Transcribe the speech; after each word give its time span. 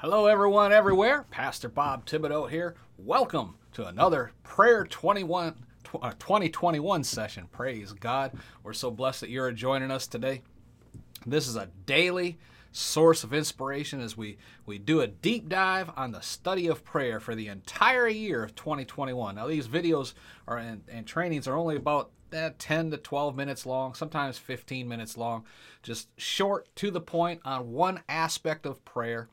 Hello, 0.00 0.24
everyone, 0.24 0.72
everywhere. 0.72 1.26
Pastor 1.30 1.68
Bob 1.68 2.06
Thibodeau 2.06 2.48
here. 2.48 2.74
Welcome 2.96 3.56
to 3.72 3.86
another 3.86 4.32
Prayer 4.42 4.86
21, 4.86 5.54
uh, 6.00 6.12
2021 6.18 7.04
session. 7.04 7.48
Praise 7.52 7.92
God. 7.92 8.32
We're 8.62 8.72
so 8.72 8.90
blessed 8.90 9.20
that 9.20 9.28
you're 9.28 9.52
joining 9.52 9.90
us 9.90 10.06
today. 10.06 10.40
This 11.26 11.46
is 11.46 11.54
a 11.54 11.68
daily 11.84 12.38
source 12.72 13.24
of 13.24 13.34
inspiration 13.34 14.00
as 14.00 14.16
we, 14.16 14.38
we 14.64 14.78
do 14.78 15.02
a 15.02 15.06
deep 15.06 15.50
dive 15.50 15.90
on 15.98 16.12
the 16.12 16.22
study 16.22 16.66
of 16.66 16.82
prayer 16.82 17.20
for 17.20 17.34
the 17.34 17.48
entire 17.48 18.08
year 18.08 18.42
of 18.42 18.54
2021. 18.54 19.34
Now, 19.34 19.48
these 19.48 19.68
videos 19.68 20.14
are 20.48 20.56
and, 20.56 20.80
and 20.90 21.06
trainings 21.06 21.46
are 21.46 21.58
only 21.58 21.76
about 21.76 22.10
eh, 22.32 22.48
10 22.58 22.92
to 22.92 22.96
12 22.96 23.36
minutes 23.36 23.66
long, 23.66 23.92
sometimes 23.92 24.38
15 24.38 24.88
minutes 24.88 25.18
long, 25.18 25.44
just 25.82 26.08
short 26.18 26.74
to 26.76 26.90
the 26.90 27.02
point 27.02 27.42
on 27.44 27.70
one 27.72 28.00
aspect 28.08 28.64
of 28.64 28.82
prayer 28.86 29.28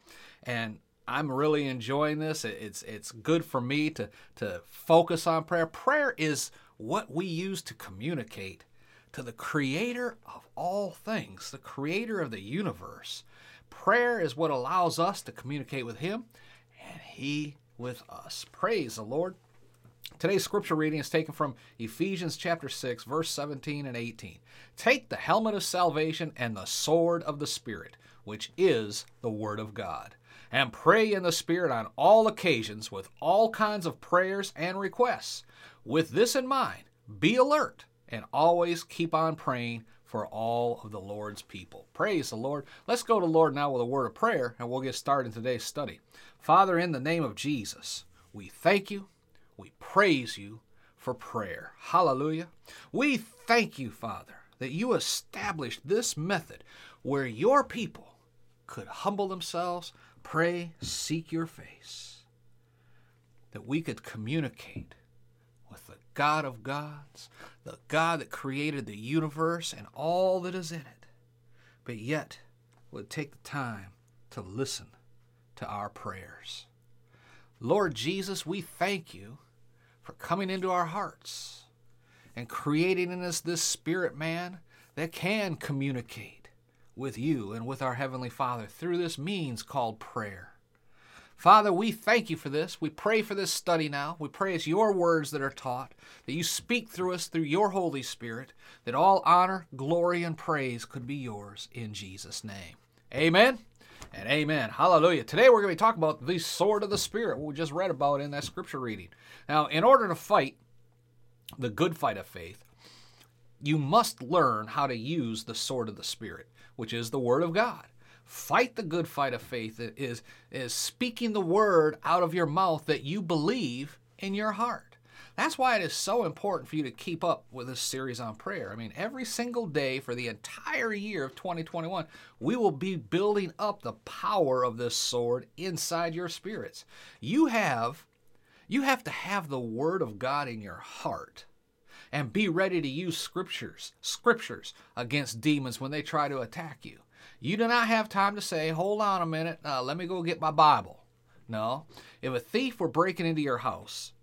and 0.48 0.80
I'm 1.08 1.32
really 1.32 1.68
enjoying 1.68 2.20
this. 2.20 2.44
It's 2.44 2.82
it's 2.84 3.12
good 3.12 3.46
for 3.46 3.62
me 3.62 3.90
to 3.92 4.10
to 4.38 4.62
focus 4.66 5.28
on 5.28 5.44
prayer. 5.44 5.68
Prayer 5.68 6.16
is 6.18 6.52
what 6.78 7.14
we 7.14 7.26
use 7.26 7.62
to 7.64 7.74
communicate 7.74 8.66
to 9.12 9.22
the 9.22 9.32
creator 9.32 10.18
of 10.26 10.48
all 10.56 10.92
things, 10.92 11.52
the 11.52 11.58
creator 11.58 12.20
of 12.20 12.32
the 12.32 12.42
universe. 12.42 13.24
Prayer 13.70 14.20
is 14.20 14.38
what 14.38 14.52
allows 14.52 15.00
us 15.00 15.22
to 15.24 15.32
communicate 15.32 15.86
with 15.86 16.00
him 16.00 16.26
and 16.90 17.02
he 17.02 17.58
with 17.78 18.04
us. 18.10 18.46
Praise 18.52 18.96
the 18.96 19.04
Lord. 19.04 19.36
Today's 20.20 20.44
scripture 20.44 20.76
reading 20.76 21.00
is 21.00 21.10
taken 21.10 21.34
from 21.34 21.56
Ephesians 21.78 22.38
chapter 22.38 22.70
6 22.70 23.04
verse 23.04 23.30
17 23.30 23.86
and 23.86 23.98
18. 23.98 24.40
Take 24.76 25.10
the 25.10 25.16
helmet 25.16 25.56
of 25.56 25.64
salvation 25.64 26.32
and 26.36 26.56
the 26.56 26.66
sword 26.66 27.24
of 27.24 27.40
the 27.40 27.48
spirit, 27.48 27.98
which 28.24 28.52
is 28.58 29.06
the 29.22 29.30
word 29.30 29.60
of 29.60 29.74
God 29.74 30.16
and 30.52 30.72
pray 30.72 31.14
in 31.14 31.24
the 31.24 31.32
Spirit 31.32 31.72
on 31.72 31.88
all 31.96 32.28
occasions 32.28 32.92
with 32.92 33.10
all 33.20 33.50
kinds 33.50 33.86
of 33.86 34.02
prayers 34.02 34.54
and 34.56 34.80
requests. 34.80 35.44
With 35.84 36.10
this 36.10 36.36
in 36.36 36.48
mind, 36.48 36.84
be 37.20 37.36
alert 37.36 37.86
and 38.10 38.26
always 38.32 38.84
keep 38.84 39.14
on 39.14 39.36
praying 39.36 39.84
for 40.04 40.28
all 40.28 40.82
of 40.84 40.92
the 40.92 41.00
Lord's 41.00 41.42
people. 41.42 41.86
Praise 41.94 42.30
the 42.30 42.38
Lord. 42.38 42.66
Let's 42.88 43.04
go 43.04 43.20
to 43.20 43.26
the 43.26 43.32
Lord 43.32 43.54
now 43.54 43.72
with 43.72 43.82
a 43.82 43.86
word 43.86 44.06
of 44.06 44.16
prayer 44.16 44.56
and 44.58 44.70
we'll 44.70 44.82
get 44.82 44.96
started 44.96 45.28
in 45.28 45.34
today's 45.34 45.64
study. 45.64 46.00
Father, 46.40 46.80
in 46.80 46.94
the 46.94 47.00
name 47.00 47.24
of 47.24 47.36
Jesus, 47.36 48.06
we 48.32 48.48
thank 48.48 48.90
you, 48.90 49.08
we 49.58 49.72
praise 49.80 50.38
you 50.38 50.62
for 50.96 51.14
prayer. 51.14 51.74
Hallelujah. 51.78 52.48
We 52.92 53.18
thank 53.18 53.78
you, 53.80 53.92
Father, 53.92 54.36
that 54.60 54.72
you 54.72 54.94
established 54.94 55.82
this 55.86 56.18
method 56.18 56.64
where 57.02 57.26
your 57.26 57.64
people 57.64 58.16
could 58.66 58.88
humble 58.88 59.28
themselves 59.28 59.94
pray, 60.24 60.74
seek 60.82 61.32
your 61.32 61.46
face, 61.46 62.24
that 63.52 63.68
we 63.68 63.82
could 63.82 64.04
communicate 64.04 64.96
with 65.70 65.88
the 65.88 65.96
God 66.14 66.46
of 66.46 66.64
gods, 66.64 67.30
the 67.64 67.78
God 67.88 68.20
that 68.20 68.30
created 68.30 68.86
the 68.86 68.98
universe 68.98 69.74
and 69.74 69.88
all 69.94 70.40
that 70.42 70.56
is 70.56 70.72
in 70.72 70.82
it, 70.82 71.06
but 71.84 71.98
yet 71.98 72.40
would 72.92 73.10
take 73.10 73.32
the 73.32 73.50
time 73.50 73.88
to 74.32 74.42
listen 74.42 74.88
to 75.56 75.68
our 75.68 75.90
prayers. 75.90 76.66
Lord 77.60 77.96
Jesus, 77.96 78.46
we 78.46 78.62
thank 78.62 79.14
you 79.14 79.40
for 80.02 80.14
coming 80.14 80.50
into 80.50 80.72
our 80.72 80.86
hearts 80.86 81.64
and 82.36 82.48
creating 82.48 83.12
in 83.12 83.24
us 83.24 83.42
this 83.42 83.62
spirit 83.62 84.16
man 84.16 84.60
that 84.96 85.12
can 85.12 85.56
communicate 85.56 86.47
with 86.98 87.18
you 87.18 87.54
and 87.54 87.66
with 87.66 87.82
our 87.82 87.94
Heavenly 87.94 88.30
Father 88.30 88.66
through 88.66 88.98
this 88.98 89.18
means 89.18 89.64
called 89.64 90.00
prayer. 90.00 90.54
Father, 91.38 91.72
we 91.72 91.92
thank 91.92 92.32
you 92.32 92.36
for 92.36 92.50
this. 92.50 92.82
We 92.82 92.90
pray 92.90 93.22
for 93.22 93.36
this 93.36 93.54
study 93.54 93.90
now. 93.90 94.16
We 94.18 94.28
pray 94.28 94.56
it's 94.56 94.66
your 94.66 94.92
words 94.92 95.30
that 95.32 95.42
are 95.42 95.52
taught, 95.52 95.94
that 96.26 96.34
you 96.34 96.44
speak 96.44 96.90
through 96.90 97.14
us 97.14 97.28
through 97.28 97.44
your 97.44 97.70
Holy 97.70 98.02
Spirit, 98.02 98.54
that 98.86 98.96
all 98.96 99.22
honor, 99.24 99.68
glory, 99.76 100.24
and 100.24 100.36
praise 100.36 100.84
could 100.84 101.06
be 101.06 101.16
yours 101.16 101.70
in 101.72 101.94
Jesus' 101.94 102.44
name. 102.44 102.76
Amen 103.14 103.60
and 104.14 104.28
amen. 104.28 104.72
Hallelujah. 104.72 105.24
Today 105.24 105.50
we're 105.50 105.62
going 105.62 105.76
to 105.76 105.76
be 105.76 105.86
talking 105.86 106.02
about 106.02 106.26
the 106.26 106.40
sword 106.40 106.82
of 106.82 106.90
the 106.90 106.98
Spirit, 106.98 107.38
what 107.38 107.50
we 107.50 107.54
just 107.54 107.72
read 107.72 107.92
about 107.92 108.20
in 108.20 108.32
that 108.32 108.44
scripture 108.44 108.80
reading. 108.80 109.10
Now, 109.48 109.68
in 109.68 109.84
order 109.84 110.08
to 110.08 110.16
fight 110.16 110.58
the 111.60 111.70
good 111.70 111.96
fight 111.96 112.18
of 112.18 112.26
faith, 112.26 112.64
you 113.62 113.78
must 113.78 114.24
learn 114.24 114.68
how 114.68 114.88
to 114.88 114.98
use 114.98 115.44
the 115.44 115.56
sword 115.56 115.88
of 115.88 115.98
the 115.98 116.04
Spirit 116.04 116.48
which 116.78 116.94
is 116.94 117.10
the 117.10 117.20
Word 117.20 117.44
of 117.44 117.52
God. 117.52 117.86
Fight 118.24 118.76
the 118.76 118.84
good 118.84 119.08
fight 119.08 119.34
of 119.34 119.42
faith 119.42 119.80
is, 119.80 120.22
is 120.52 120.74
speaking 120.74 121.32
the 121.32 121.40
word 121.40 121.98
out 122.04 122.24
of 122.24 122.34
your 122.34 122.46
mouth 122.46 122.86
that 122.86 123.04
you 123.04 123.22
believe 123.22 123.98
in 124.20 124.34
your 124.34 124.52
heart. 124.52 124.98
That's 125.38 125.58
why 125.58 125.78
it 125.78 125.84
is 125.84 125.94
so 125.94 126.26
important 126.26 126.68
for 126.68 126.76
you 126.76 126.84
to 126.84 126.92
keep 126.92 127.24
up 127.24 127.46
with 127.52 127.68
this 127.68 127.80
series 127.80 128.20
on 128.20 128.36
prayer. 128.36 128.72
I 128.72 128.76
mean, 128.76 128.92
every 128.98 129.24
single 129.24 129.66
day 129.66 130.00
for 130.00 130.14
the 130.14 130.28
entire 130.28 130.94
year 130.94 131.24
of 131.24 131.36
2021, 131.36 132.06
we 132.40 132.56
will 132.56 132.72
be 132.72 132.96
building 132.96 133.54
up 133.60 133.82
the 133.82 133.94
power 133.94 134.64
of 134.64 134.78
this 134.78 134.96
sword 134.96 135.46
inside 135.56 136.16
your 136.16 136.28
spirits. 136.28 136.86
You 137.22 137.46
have 137.46 138.06
you 138.68 138.82
have 138.82 139.04
to 139.06 139.12
have 139.12 139.48
the 139.48 139.60
word 139.60 140.02
of 140.02 140.20
God 140.20 140.50
in 140.50 140.60
your 140.60 140.76
heart 140.76 141.46
and 142.12 142.34
be 142.34 142.48
ready 142.50 142.82
to 142.82 142.88
use 142.88 143.18
scriptures, 143.18 143.94
scriptures 144.02 144.74
against 144.96 145.42
demons 145.42 145.82
when 145.82 145.92
they 145.92 146.02
try 146.02 146.28
to 146.28 146.40
attack 146.40 146.80
you. 146.84 147.00
You 147.40 147.58
do 147.58 147.68
not 147.68 147.88
have 147.88 148.10
time 148.10 148.36
to 148.36 148.42
say, 148.42 148.70
"Hold 148.70 149.02
on 149.02 149.22
a 149.22 149.26
minute, 149.26 149.60
uh, 149.64 149.82
let 149.84 149.98
me 149.98 150.06
go 150.08 150.24
get 150.24 150.42
my 150.42 150.52
Bible." 150.52 151.04
No. 151.48 151.86
If 152.22 152.34
a 152.34 152.40
thief 152.40 152.80
were 152.80 152.88
breaking 152.88 153.26
into 153.26 153.42
your 153.42 153.60
house, 153.60 154.14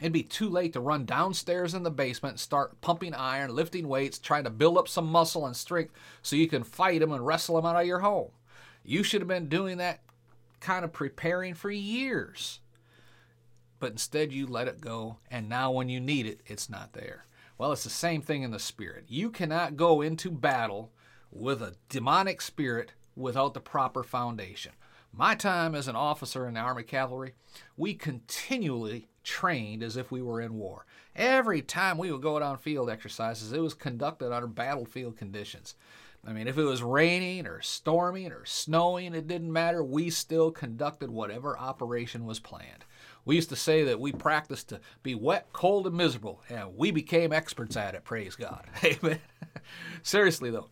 it'd 0.00 0.12
be 0.12 0.22
too 0.22 0.48
late 0.48 0.72
to 0.72 0.80
run 0.80 1.04
downstairs 1.04 1.74
in 1.74 1.82
the 1.82 1.90
basement 1.90 2.40
start 2.40 2.80
pumping 2.80 3.14
iron, 3.14 3.54
lifting 3.54 3.88
weights, 3.88 4.18
trying 4.18 4.44
to 4.44 4.50
build 4.50 4.76
up 4.76 4.88
some 4.88 5.06
muscle 5.06 5.46
and 5.46 5.56
strength 5.56 5.94
so 6.22 6.36
you 6.36 6.48
can 6.48 6.64
fight 6.64 7.02
him 7.02 7.12
and 7.12 7.24
wrestle 7.24 7.58
him 7.58 7.66
out 7.66 7.80
of 7.80 7.86
your 7.86 8.00
home. 8.00 8.30
You 8.82 9.02
should 9.02 9.20
have 9.20 9.28
been 9.28 9.48
doing 9.48 9.78
that 9.78 10.00
kind 10.60 10.84
of 10.84 10.92
preparing 10.92 11.54
for 11.54 11.70
years 11.70 12.60
but 13.84 13.92
instead 13.92 14.32
you 14.32 14.46
let 14.46 14.66
it 14.66 14.80
go, 14.80 15.18
and 15.30 15.46
now 15.46 15.70
when 15.70 15.90
you 15.90 16.00
need 16.00 16.24
it, 16.24 16.40
it's 16.46 16.70
not 16.70 16.94
there. 16.94 17.26
Well, 17.58 17.70
it's 17.70 17.84
the 17.84 17.90
same 17.90 18.22
thing 18.22 18.42
in 18.42 18.50
the 18.50 18.58
spirit. 18.58 19.04
You 19.08 19.28
cannot 19.28 19.76
go 19.76 20.00
into 20.00 20.30
battle 20.30 20.90
with 21.30 21.60
a 21.60 21.74
demonic 21.90 22.40
spirit 22.40 22.92
without 23.14 23.52
the 23.52 23.60
proper 23.60 24.02
foundation. 24.02 24.72
My 25.12 25.34
time 25.34 25.74
as 25.74 25.86
an 25.86 25.96
officer 25.96 26.48
in 26.48 26.54
the 26.54 26.60
Army 26.60 26.82
Cavalry, 26.82 27.34
we 27.76 27.92
continually 27.92 29.08
trained 29.22 29.82
as 29.82 29.98
if 29.98 30.10
we 30.10 30.22
were 30.22 30.40
in 30.40 30.54
war. 30.54 30.86
Every 31.14 31.60
time 31.60 31.98
we 31.98 32.10
would 32.10 32.22
go 32.22 32.36
out 32.36 32.42
on 32.42 32.56
field 32.56 32.88
exercises, 32.88 33.52
it 33.52 33.60
was 33.60 33.74
conducted 33.74 34.32
under 34.32 34.46
battlefield 34.46 35.18
conditions. 35.18 35.74
I 36.26 36.32
mean, 36.32 36.48
if 36.48 36.56
it 36.56 36.64
was 36.64 36.82
raining 36.82 37.46
or 37.46 37.60
storming 37.60 38.32
or 38.32 38.46
snowing, 38.46 39.14
it 39.14 39.28
didn't 39.28 39.52
matter. 39.52 39.84
We 39.84 40.08
still 40.08 40.50
conducted 40.50 41.10
whatever 41.10 41.58
operation 41.58 42.24
was 42.24 42.40
planned. 42.40 42.86
We 43.24 43.36
used 43.36 43.48
to 43.50 43.56
say 43.56 43.84
that 43.84 44.00
we 44.00 44.12
practiced 44.12 44.68
to 44.68 44.80
be 45.02 45.14
wet, 45.14 45.48
cold, 45.52 45.86
and 45.86 45.96
miserable, 45.96 46.42
and 46.48 46.76
we 46.76 46.90
became 46.90 47.32
experts 47.32 47.76
at 47.76 47.94
it, 47.94 48.04
praise 48.04 48.36
God. 48.36 48.66
Amen. 48.84 49.20
Seriously, 50.02 50.50
though, 50.50 50.68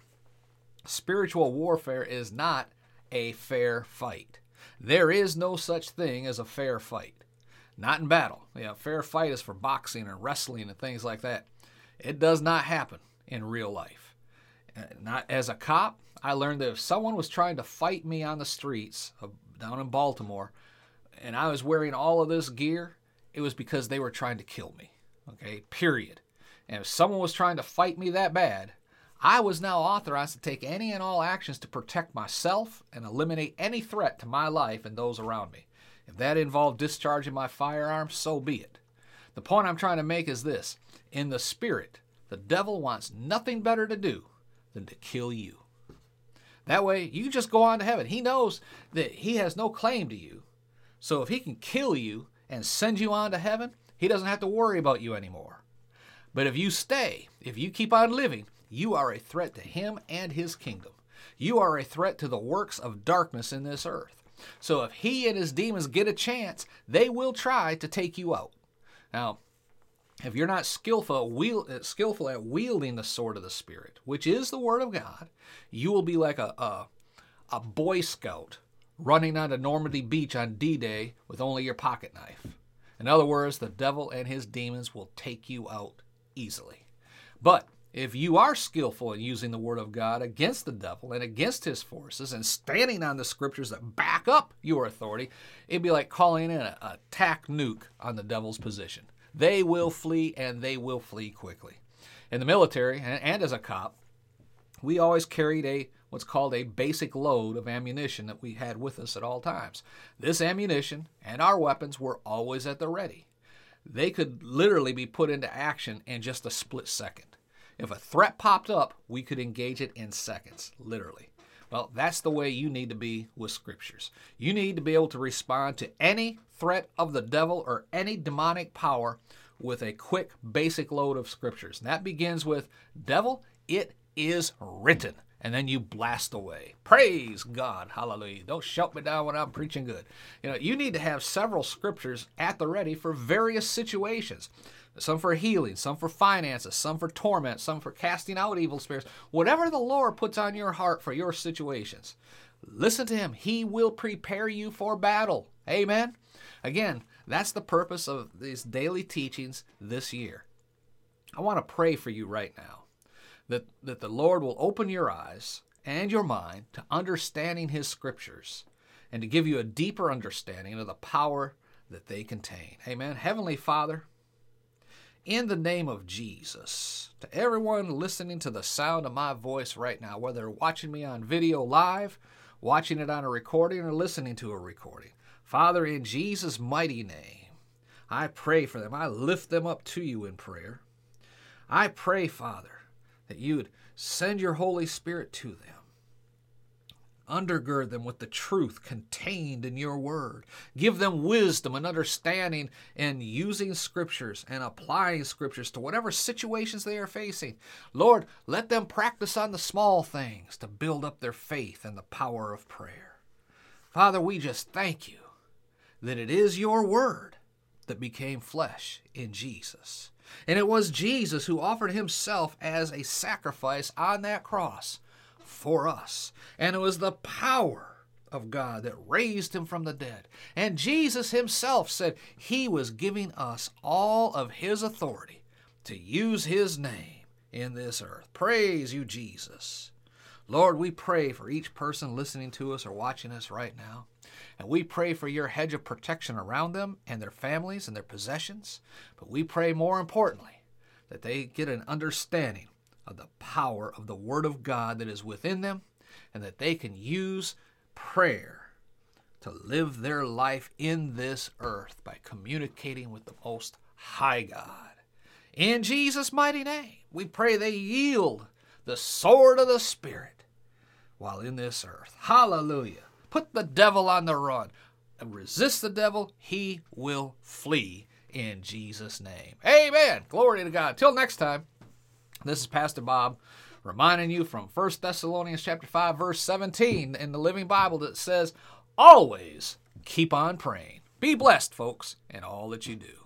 spiritual 0.85 1.53
warfare 1.53 2.03
is 2.03 2.31
not 2.31 2.69
a 3.11 3.33
fair 3.33 3.85
fight. 3.85 4.41
There 4.81 5.11
is 5.11 5.37
no 5.37 5.57
such 5.57 5.91
thing 5.91 6.27
as 6.27 6.39
a 6.39 6.45
fair 6.45 6.79
fight. 6.79 7.15
Not 7.79 8.01
in 8.01 8.09
battle. 8.09 8.43
Know, 8.55 8.75
fair 8.75 9.03
fight 9.03 9.31
is 9.31 9.41
for 9.41 9.55
boxing 9.55 10.07
and 10.07 10.23
wrestling 10.23 10.69
and 10.69 10.79
things 10.79 11.05
like 11.05 11.23
that. 11.23 11.47
It 11.99 12.19
does 12.19 12.43
not 12.43 12.65
happen 12.65 12.99
in 13.27 13.45
real 13.45 13.71
life. 13.71 14.15
Uh, 14.77 14.83
not 15.01 15.25
as 15.29 15.49
a 15.49 15.55
cop, 15.55 15.99
I 16.23 16.33
learned 16.33 16.61
that 16.61 16.71
if 16.71 16.81
someone 16.81 17.17
was 17.17 17.29
trying 17.29 17.57
to 17.57 17.63
fight 17.63 18.05
me 18.05 18.23
on 18.23 18.39
the 18.39 18.45
streets 18.45 19.13
of, 19.21 19.33
down 19.59 19.81
in 19.81 19.89
Baltimore, 19.89 20.53
and 21.21 21.37
I 21.37 21.49
was 21.49 21.65
wearing 21.65 21.95
all 21.95 22.21
of 22.21 22.29
this 22.29 22.49
gear, 22.49 22.97
it 23.35 23.41
was 23.41 23.55
because 23.55 23.89
they 23.89 23.99
were 23.99 24.11
trying 24.11 24.39
to 24.39 24.45
kill 24.45 24.75
me. 24.79 24.93
Okay, 25.29 25.63
period. 25.71 26.21
And 26.69 26.81
if 26.81 26.87
someone 26.87 27.21
was 27.21 27.33
trying 27.33 27.57
to 27.57 27.63
fight 27.63 27.99
me 27.99 28.11
that 28.11 28.33
bad, 28.33 28.73
I 29.21 29.41
was 29.41 29.61
now 29.61 29.79
authorized 29.79 30.35
to 30.35 30.41
take 30.41 30.65
any 30.65 30.93
and 30.93 31.03
all 31.03 31.23
actions 31.23 31.59
to 31.61 31.69
protect 31.69 32.15
myself 32.15 32.83
and 32.93 33.05
eliminate 33.05 33.55
any 33.57 33.81
threat 33.81 34.19
to 34.19 34.27
my 34.27 34.49
life 34.49 34.85
and 34.85 34.97
those 34.97 35.21
around 35.21 35.53
me. 35.53 35.67
If 36.09 36.17
that 36.17 36.37
involved 36.37 36.79
discharging 36.79 37.33
my 37.33 37.47
firearm, 37.47 38.11
so 38.11 38.41
be 38.41 38.57
it. 38.57 38.79
The 39.35 39.41
point 39.41 39.69
I'm 39.69 39.77
trying 39.77 39.99
to 39.99 40.03
make 40.03 40.29
is 40.29 40.43
this 40.43 40.79
in 41.13 41.29
the 41.29 41.39
spirit, 41.39 42.01
the 42.31 42.37
devil 42.37 42.81
wants 42.81 43.13
nothing 43.15 43.61
better 43.61 43.87
to 43.87 43.97
do 43.97 44.25
than 44.75 44.87
to 44.87 44.95
kill 44.97 45.33
you. 45.33 45.59
That 46.67 46.85
way, 46.85 47.05
you 47.05 47.31
just 47.31 47.51
go 47.51 47.63
on 47.63 47.79
to 47.81 47.85
heaven. 47.85 48.07
He 48.07 48.21
knows 48.21 48.61
that 48.93 49.13
he 49.13 49.37
has 49.37 49.57
no 49.57 49.69
claim 49.69 50.09
to 50.09 50.17
you. 50.17 50.43
So 51.03 51.21
if 51.21 51.29
he 51.29 51.41
can 51.41 51.57
kill 51.57 51.97
you 51.97 52.29
and 52.49 52.65
send 52.65 53.01
you 53.01 53.13
on 53.13 53.33
to 53.33 53.39
heaven, 53.39 53.75
he 53.99 54.07
doesn't 54.07 54.29
have 54.29 54.39
to 54.39 54.47
worry 54.47 54.79
about 54.79 55.01
you 55.01 55.15
anymore. 55.15 55.65
But 56.33 56.47
if 56.47 56.57
you 56.57 56.71
stay, 56.71 57.29
if 57.41 57.59
you 57.59 57.71
keep 57.71 57.93
on 57.93 58.13
living, 58.13 58.47
you 58.71 58.95
are 58.95 59.11
a 59.11 59.19
threat 59.19 59.53
to 59.57 59.63
him 59.63 59.99
and 60.09 60.33
his 60.33 60.55
kingdom. 60.55 60.93
You 61.39 61.59
are 61.59 61.77
a 61.77 61.83
threat 61.83 62.19
to 62.19 62.29
the 62.29 62.39
works 62.39 62.79
of 62.79 63.05
darkness 63.05 63.53
in 63.53 63.65
this 63.65 63.85
earth. 63.85 64.23
So 64.61 64.85
if 64.85 64.93
he 64.93 65.27
and 65.27 65.37
his 65.37 65.51
demons 65.51 65.89
get 65.89 66.07
a 66.07 66.13
chance, 66.13 66.67
they 66.87 67.09
will 67.09 67.33
try 67.33 67.75
to 67.75 67.89
take 67.89 68.17
you 68.17 68.37
out. 68.37 68.53
Now, 69.13 69.39
if 70.23 70.37
you're 70.37 70.47
not 70.47 70.67
skillful, 70.67 71.67
at 71.69 71.85
skillful 71.85 72.29
at 72.29 72.45
wielding 72.45 72.95
the 72.95 73.03
sword 73.03 73.37
of 73.37 73.43
the 73.43 73.51
Spirit, 73.51 73.99
which 74.05 74.25
is 74.25 74.51
the 74.51 74.59
Word 74.61 74.83
of 74.83 74.93
God, 74.93 75.31
you 75.69 75.91
will 75.91 76.03
be 76.03 76.17
like 76.17 76.39
a, 76.39 76.55
a, 76.59 76.87
a 77.51 77.59
Boy 77.59 78.03
Scout 78.03 78.59
running 79.03 79.37
onto 79.37 79.57
Normandy 79.57 80.01
Beach 80.01 80.37
on 80.37 80.55
D 80.55 80.77
Day 80.77 81.15
with 81.29 81.41
only 81.41 81.65
your 81.65 81.75
pocket 81.75 82.15
knife. 82.15 82.47
In 83.01 83.09
other 83.09 83.25
words, 83.25 83.59
the 83.59 83.69
devil 83.69 84.11
and 84.11 84.29
his 84.29 84.47
demons 84.47 84.95
will 84.95 85.11
take 85.17 85.51
you 85.51 85.69
out 85.69 86.03
easily. 86.37 86.87
But 87.41 87.67
if 87.93 88.15
you 88.15 88.37
are 88.39 88.55
skillful 88.55 89.13
in 89.13 89.21
using 89.21 89.51
the 89.51 89.59
Word 89.59 89.79
of 89.79 89.93
God 89.93 90.23
against 90.23 90.65
the 90.65 90.73
devil 90.73 91.13
and 91.13 91.23
against 91.23 91.65
his 91.65 91.83
forces 91.83 92.33
and 92.33 92.47
standing 92.47 93.03
on 93.03 93.17
the 93.17 93.25
scriptures 93.25 93.71
that 93.71 93.97
back 93.97 94.29
up 94.29 94.55
your 94.63 94.87
authority, 94.87 95.31
it'd 95.69 95.83
be 95.83 95.91
like 95.91 96.09
calling 96.09 96.51
in 96.51 96.61
a, 96.61 96.79
a 96.81 96.99
tac 97.11 97.49
nuke 97.49 97.83
on 98.01 98.17
the 98.17 98.23
devil's 98.23 98.59
position. 98.59 99.05
They 99.35 99.63
will 99.63 99.91
flee 99.91 100.33
and 100.37 100.63
they 100.63 100.77
will 100.77 101.01
flee 101.01 101.31
quickly. 101.31 101.75
In 102.31 102.41
the 102.41 102.47
military 102.47 102.99
and, 102.99 103.21
and 103.23 103.43
as 103.43 103.53
a 103.53 103.59
cop, 103.59 103.97
we 104.81 104.99
always 104.99 105.27
carried 105.27 105.67
a 105.67 105.91
what's 106.13 106.25
called 106.25 106.53
a 106.53 106.63
basic 106.63 107.15
load 107.15 107.57
of 107.57 107.67
ammunition 107.67 108.27
that 108.27 108.43
we 108.43 108.53
had 108.53 108.77
with 108.77 108.99
us 108.99 109.17
at 109.17 109.23
all 109.23 109.41
times. 109.41 109.83
This 110.21 110.43
ammunition 110.43 111.09
and 111.25 111.41
our 111.41 111.59
weapons 111.59 111.99
were 111.99 112.21
always 112.27 112.67
at 112.67 112.79
the 112.79 112.87
ready. 112.87 113.25
They 113.87 114.11
could 114.11 114.43
literally 114.43 114.93
be 114.93 115.07
put 115.07 115.31
into 115.31 115.53
action 115.57 116.03
in 116.07 116.21
just 116.21 116.45
a 116.45 116.51
split 116.51 116.87
second. 116.87 117.39
If 117.79 117.91
a 117.91 117.95
threat 117.95 118.37
popped 118.37 118.69
up, 118.69 118.93
we 119.09 119.23
could 119.23 119.39
engage 119.39 119.81
it 119.81 119.91
in 119.95 120.13
seconds, 120.13 120.73
literally. 120.79 121.31
Well, 121.71 121.91
that's 121.95 122.21
the 122.21 122.31
way 122.31 122.51
you 122.51 122.69
need 122.69 122.91
to 122.91 122.95
be 122.95 123.29
with 123.35 123.51
scriptures. 123.51 124.11
You 124.37 124.53
need 124.53 124.77
to 124.77 124.83
be 124.83 124.93
able 124.93 125.09
to 125.09 125.19
respond 125.19 125.79
to 125.79 125.91
any 125.99 126.39
threat 126.59 126.91
of 126.99 127.15
the 127.15 127.23
devil 127.23 127.65
or 127.67 127.87
any 127.91 128.19
demonic 128.19 128.75
power 128.75 129.19
with 129.59 129.83
a 129.83 129.95
quick, 129.95 130.33
basic 130.53 130.93
load 130.93 131.17
of 131.17 131.27
scriptures. 131.27 131.81
And 131.81 131.89
that 131.89 132.05
begins 132.05 132.45
with 132.45 132.69
Devil, 133.03 133.43
it 133.67 133.95
is 134.15 134.53
written. 134.61 135.15
And 135.45 135.53
then 135.53 135.67
you 135.67 135.81
blast 135.81 136.35
away. 136.35 136.75
Praise 136.85 137.43
God. 137.43 137.91
Hallelujah. 137.95 138.45
Don't 138.45 138.63
shut 138.63 138.95
me 138.95 139.03
down 139.03 139.27
when 139.27 139.37
I'm 139.37 139.51
preaching 139.51 139.85
good. 139.85 140.05
You 140.41 140.51
know, 140.51 140.57
you 140.57 140.77
need 140.77 140.95
to 140.95 141.01
have 141.01 141.25
several 141.25 141.65
scriptures 141.65 142.29
at 142.39 142.61
the 142.61 142.69
ready 142.69 142.95
for 142.95 143.13
various 143.13 143.69
situations 143.69 144.49
some 144.99 145.19
for 145.19 145.35
healing, 145.35 145.77
some 145.77 145.97
for 145.97 146.09
finances, 146.09 146.75
some 146.75 146.99
for 146.99 147.09
torment, 147.09 147.61
some 147.61 147.81
for 147.81 147.91
casting 147.91 148.37
out 148.37 148.59
evil 148.59 148.79
spirits. 148.79 149.07
Whatever 149.31 149.71
the 149.71 149.79
Lord 149.79 150.17
puts 150.17 150.37
on 150.37 150.55
your 150.55 150.73
heart 150.73 151.03
for 151.03 151.13
your 151.13 151.33
situations, 151.33 152.17
listen 152.67 153.07
to 153.07 153.17
Him. 153.17 153.33
He 153.33 153.65
will 153.65 153.91
prepare 153.91 154.49
you 154.49 154.71
for 154.71 154.97
battle. 154.97 155.49
Amen. 155.69 156.17
Again, 156.63 157.05
that's 157.27 157.53
the 157.53 157.61
purpose 157.61 158.07
of 158.07 158.39
these 158.39 158.63
daily 158.63 159.03
teachings 159.03 159.65
this 159.81 160.13
year. 160.13 160.45
I 161.37 161.41
want 161.41 161.57
to 161.57 161.75
pray 161.75 161.97
for 161.97 162.11
you 162.11 162.27
right 162.27 162.53
now 162.57 162.82
that, 163.49 163.67
that 163.83 164.01
the 164.01 164.09
Lord 164.09 164.43
will 164.43 164.57
open 164.59 164.89
your 164.89 165.11
eyes 165.11 165.63
and 165.85 166.11
your 166.11 166.23
mind 166.23 166.67
to 166.73 166.85
understanding 166.91 167.69
His 167.69 167.89
scriptures 167.89 168.65
and 169.11 169.21
to 169.23 169.29
give 169.29 169.47
you 169.47 169.59
a 169.59 169.65
deeper 169.65 170.11
understanding 170.11 170.79
of 170.79 170.87
the 170.87 170.95
power 170.95 171.55
that 171.91 172.07
they 172.07 172.25
contain. 172.25 172.77
Amen. 172.89 173.17
Heavenly 173.17 173.57
Father, 173.57 174.05
in 175.25 175.47
the 175.47 175.57
name 175.57 175.89
of 175.89 176.07
Jesus, 176.07 177.11
to 177.21 177.33
everyone 177.33 177.91
listening 177.91 178.39
to 178.41 178.51
the 178.51 178.63
sound 178.63 179.07
of 179.07 179.13
my 179.13 179.35
voice 179.35 179.77
right 179.77 180.01
now, 180.01 180.19
whether 180.19 180.51
watching 180.51 180.91
me 180.91 181.05
on 181.05 181.23
video 181.23 181.63
live, 181.63 182.19
watching 182.61 182.99
it 182.99 183.11
on 183.11 183.25
a 183.25 183.29
recording, 183.29 183.81
or 183.81 183.93
listening 183.93 184.35
to 184.37 184.51
a 184.51 184.59
recording, 184.59 185.13
Father, 185.45 185.85
in 185.85 186.03
Jesus' 186.03 186.59
mighty 186.59 187.03
name, 187.03 187.47
I 188.09 188.27
pray 188.27 188.67
for 188.67 188.81
them. 188.81 188.95
I 188.95 189.07
lift 189.07 189.51
them 189.51 189.67
up 189.67 189.85
to 189.85 190.03
you 190.03 190.25
in 190.25 190.35
prayer. 190.35 190.81
I 191.69 191.89
pray, 191.89 192.27
Father, 192.27 192.82
that 193.33 193.41
you 193.41 193.57
would 193.57 193.69
send 193.97 194.41
your 194.41 194.55
Holy 194.55 194.87
Spirit 194.87 195.33
to 195.33 195.49
them 195.49 195.83
Undergird 197.33 197.89
them 197.89 198.05
with 198.05 198.19
the 198.19 198.27
truth 198.27 198.83
contained 198.83 199.65
in 199.65 199.79
your 199.79 199.99
word. 199.99 200.45
Give 200.77 200.99
them 200.99 201.23
wisdom 201.23 201.75
and 201.75 201.87
understanding 201.87 202.69
in 202.95 203.23
using 203.23 203.73
scriptures 203.73 204.45
and 204.49 204.63
applying 204.63 205.25
scriptures 205.25 205.71
to 205.71 205.81
whatever 205.81 206.11
situations 206.11 206.85
they 206.85 206.99
are 206.99 207.07
facing. 207.07 207.57
Lord, 207.95 208.27
let 208.47 208.69
them 208.69 208.85
practice 208.85 209.39
on 209.39 209.51
the 209.51 209.59
small 209.59 210.03
things 210.03 210.59
to 210.59 210.67
build 210.67 211.07
up 211.07 211.21
their 211.21 211.33
faith 211.33 211.87
and 211.87 211.97
the 211.97 212.03
power 212.03 212.53
of 212.53 212.69
prayer. 212.69 213.17
Father, 213.91 214.21
we 214.21 214.39
just 214.39 214.71
thank 214.71 215.09
you 215.09 215.19
that 216.03 216.19
it 216.19 216.31
is 216.31 216.59
your 216.59 216.85
word 216.85 217.37
that 217.87 217.99
became 217.99 218.41
flesh 218.41 219.01
in 219.15 219.33
Jesus. 219.33 220.12
And 220.47 220.59
it 220.59 220.69
was 220.69 220.91
Jesus 220.91 221.47
who 221.47 221.61
offered 221.61 221.93
himself 221.93 222.57
as 222.61 222.93
a 222.93 223.03
sacrifice 223.03 223.93
on 223.97 224.23
that 224.23 224.43
cross 224.43 225.01
for 225.45 225.89
us. 225.89 226.33
And 226.59 226.75
it 226.77 226.81
was 226.81 226.99
the 226.99 227.13
power 227.13 227.93
of 228.31 228.51
God 228.51 228.83
that 228.83 228.95
raised 229.07 229.55
him 229.55 229.67
from 229.67 229.85
the 229.85 229.93
dead. 229.93 230.27
And 230.57 230.79
Jesus 230.79 231.31
himself 231.31 231.91
said 231.91 232.17
he 232.37 232.67
was 232.67 232.91
giving 232.91 233.33
us 233.33 233.71
all 233.83 234.35
of 234.35 234.51
his 234.53 234.83
authority 234.83 235.43
to 235.85 235.97
use 235.97 236.47
his 236.47 236.79
name 236.79 237.27
in 237.53 237.75
this 237.75 238.01
earth. 238.01 238.29
Praise 238.33 238.95
you, 238.95 239.05
Jesus. 239.05 239.91
Lord, 240.49 240.79
we 240.79 240.91
pray 240.91 241.33
for 241.33 241.51
each 241.51 241.75
person 241.75 242.17
listening 242.17 242.51
to 242.53 242.73
us 242.73 242.85
or 242.85 242.93
watching 242.93 243.31
us 243.31 243.51
right 243.51 243.77
now. 243.77 244.07
And 244.59 244.69
we 244.69 244.83
pray 244.83 245.15
for 245.15 245.29
your 245.29 245.49
hedge 245.49 245.75
of 245.75 245.85
protection 245.85 246.37
around 246.37 246.73
them 246.73 246.99
and 247.07 247.21
their 247.21 247.31
families 247.31 247.87
and 247.87 247.97
their 247.97 248.03
possessions. 248.03 248.81
But 249.19 249.31
we 249.31 249.43
pray 249.43 249.73
more 249.73 250.01
importantly 250.01 250.63
that 251.09 251.23
they 251.23 251.45
get 251.45 251.69
an 251.69 251.85
understanding 251.87 252.69
of 253.07 253.17
the 253.17 253.29
power 253.39 253.93
of 253.97 254.07
the 254.07 254.15
Word 254.15 254.47
of 254.47 254.63
God 254.63 254.99
that 254.99 255.09
is 255.09 255.25
within 255.25 255.61
them, 255.61 255.83
and 256.33 256.43
that 256.43 256.59
they 256.59 256.75
can 256.75 256.97
use 256.97 257.55
prayer 257.95 258.61
to 259.41 259.51
live 259.51 260.01
their 260.01 260.25
life 260.25 260.71
in 260.79 261.17
this 261.17 261.51
earth 261.61 262.03
by 262.05 262.17
communicating 262.23 263.11
with 263.11 263.25
the 263.25 263.35
Most 263.45 263.77
High 263.97 264.43
God. 264.43 264.91
In 265.53 265.83
Jesus' 265.83 266.33
mighty 266.33 266.65
name, 266.65 266.97
we 267.13 267.25
pray 267.25 267.57
they 267.57 267.71
yield 267.71 268.47
the 268.85 268.97
sword 268.97 269.59
of 269.59 269.69
the 269.69 269.81
Spirit 269.81 270.45
while 271.19 271.41
in 271.41 271.57
this 271.57 271.85
earth. 271.85 272.17
Hallelujah. 272.21 273.05
Put 273.33 273.55
the 273.55 273.63
devil 273.63 274.11
on 274.11 274.27
the 274.27 274.37
run 274.37 274.71
resist 275.25 275.81
the 275.81 275.89
devil, 275.89 276.33
he 276.37 276.81
will 276.95 277.35
flee 277.41 278.07
in 278.29 278.61
Jesus' 278.61 279.23
name. 279.23 279.55
Amen. 279.67 280.23
Glory 280.29 280.63
to 280.65 280.71
God. 280.71 280.99
Till 280.99 281.15
next 281.15 281.37
time. 281.37 281.65
This 282.45 282.61
is 282.61 282.67
Pastor 282.67 283.01
Bob 283.01 283.39
reminding 283.85 284.31
you 284.31 284.45
from 284.45 284.69
1 284.75 284.91
Thessalonians 285.01 285.63
chapter 285.63 285.87
5 285.87 286.19
verse 286.19 286.41
17 286.41 287.15
in 287.15 287.33
the 287.33 287.39
Living 287.39 287.67
Bible 287.67 287.99
that 287.99 288.19
says, 288.19 288.53
"Always 288.99 289.79
keep 290.05 290.35
on 290.35 290.59
praying." 290.59 291.01
Be 291.19 291.35
blessed, 291.35 291.73
folks, 291.73 292.17
in 292.29 292.45
all 292.45 292.69
that 292.69 292.87
you 292.87 292.97
do. 292.97 293.22